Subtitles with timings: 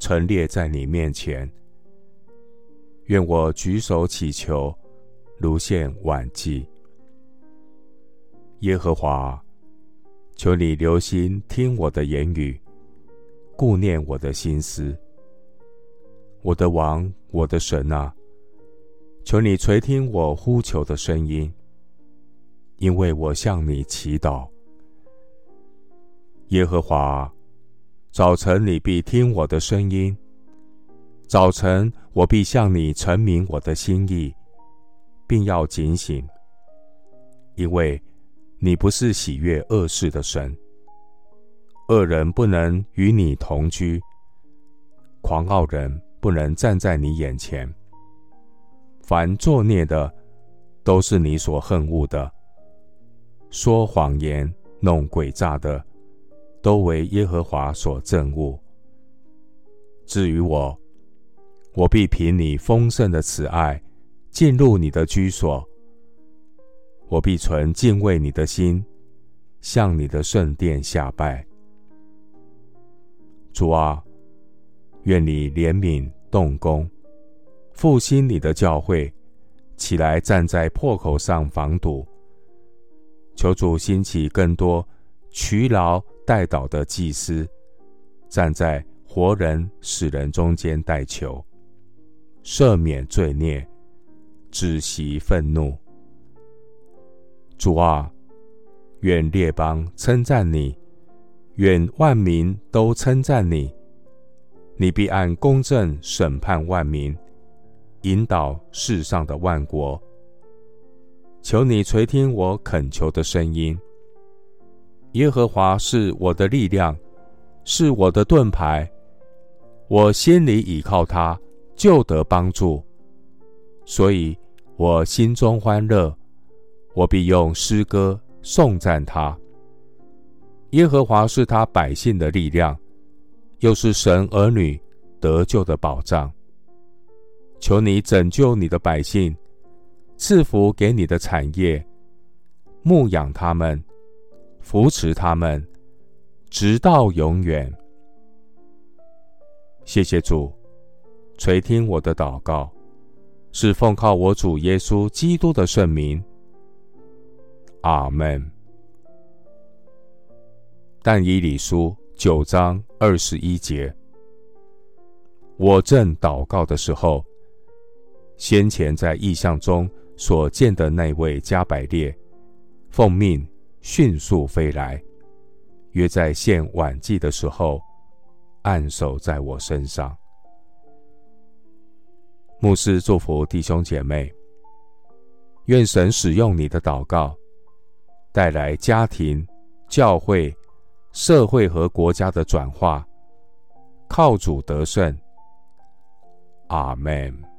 [0.00, 1.48] 陈列在你面前。
[3.04, 4.74] 愿我举手祈求，
[5.36, 6.66] 如献晚祭。
[8.60, 9.38] 耶和华，
[10.36, 12.58] 求你留心听我的言语，
[13.56, 14.96] 顾念我的心思。
[16.40, 18.14] 我的王，我的神啊，
[19.22, 21.52] 求你垂听我呼求的声音，
[22.78, 24.48] 因为我向你祈祷。
[26.48, 27.30] 耶和华，
[28.12, 30.16] 早晨你必听我的声音。
[31.28, 34.34] 早晨，我必向你陈明我的心意，
[35.28, 36.26] 并要警醒，
[37.54, 38.02] 因为
[38.58, 40.54] 你不是喜悦恶事的神。
[41.88, 44.00] 恶人不能与你同居，
[45.20, 47.72] 狂傲人不能站在你眼前。
[49.02, 50.12] 凡作孽的，
[50.82, 52.28] 都是你所恨恶的；
[53.50, 55.84] 说谎言、弄诡诈的，
[56.62, 58.58] 都为耶和华所憎恶。
[60.06, 60.76] 至于我，
[61.74, 63.80] 我必凭你丰盛的慈爱
[64.30, 65.66] 进入你的居所，
[67.08, 68.84] 我必存敬畏你的心，
[69.60, 71.46] 向你的圣殿下拜。
[73.52, 74.02] 主啊，
[75.04, 76.88] 愿你怜悯动工，
[77.72, 79.12] 复兴你的教会，
[79.76, 82.06] 起来站在破口上防堵。
[83.34, 84.86] 求主兴起更多
[85.30, 87.44] 劬劳代祷的祭司，
[88.28, 91.44] 站在活人死人中间代求。
[92.44, 93.66] 赦免罪孽，
[94.48, 95.76] 止息愤怒。
[97.58, 98.08] 主啊，
[99.00, 100.78] 愿列邦称赞你，
[101.56, 103.74] 愿万民都称赞你。
[104.76, 107.12] 你必按公正审判万民，
[108.02, 110.00] 引导世上的万国。
[111.42, 113.76] 求你垂听我恳求的声音。
[115.12, 116.96] 耶和华是我的力量，
[117.64, 118.90] 是我的盾牌，
[119.88, 121.38] 我心里倚靠他。
[121.76, 122.84] 就得帮助，
[123.86, 124.36] 所以
[124.76, 126.14] 我心中欢乐，
[126.92, 129.34] 我必用诗歌颂赞他。
[130.72, 132.78] 耶和华是他百姓的力量，
[133.60, 134.78] 又是神儿女
[135.20, 136.30] 得救的保障。
[137.60, 139.34] 求你拯救你的百姓，
[140.18, 141.82] 赐福给你的产业，
[142.82, 143.82] 牧养他们，
[144.60, 145.66] 扶持他们，
[146.48, 147.72] 直到永远。
[149.84, 150.52] 谢谢主。
[151.38, 152.70] 垂听我的祷告，
[153.50, 156.22] 是奉靠我主耶稣基督的圣名。
[157.80, 158.50] 阿门。
[161.02, 163.90] 但以理书九章二十一节，
[165.56, 167.24] 我正祷告的时候，
[168.36, 172.14] 先前在异象中所见的那位加百列，
[172.90, 173.48] 奉命
[173.80, 175.02] 迅速飞来，
[175.92, 177.80] 约在献晚祭的时候，
[178.62, 180.16] 按手在我身上。
[182.60, 184.30] 牧师祝福弟兄姐妹，
[185.64, 187.34] 愿神使用你的祷告，
[188.32, 189.46] 带来家庭、
[189.88, 190.54] 教会、
[191.12, 193.02] 社会和国家的转化，
[194.08, 195.18] 靠主得胜。
[196.68, 197.49] 阿门。